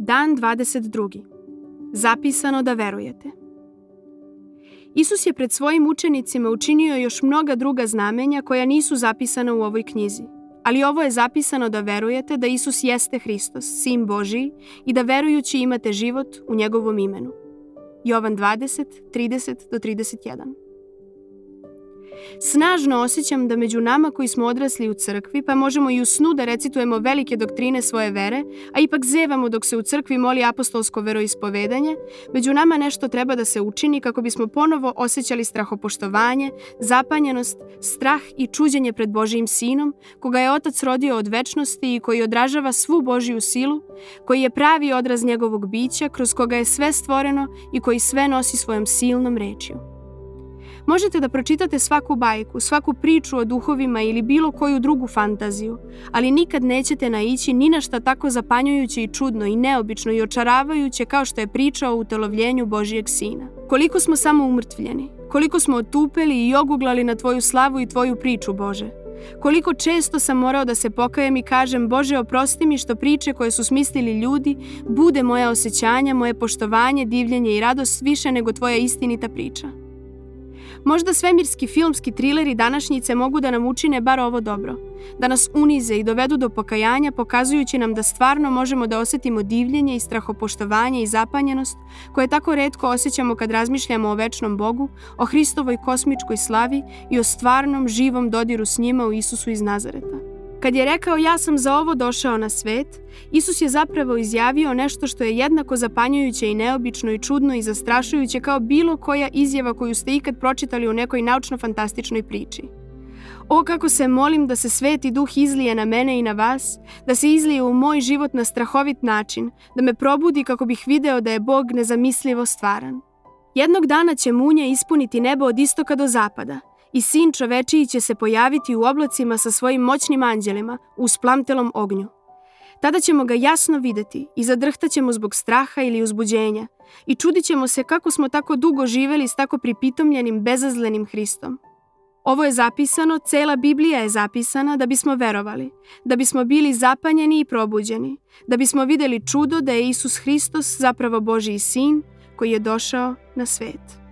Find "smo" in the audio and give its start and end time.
24.28-24.46, 64.00-64.16, 65.60-65.76, 138.10-138.28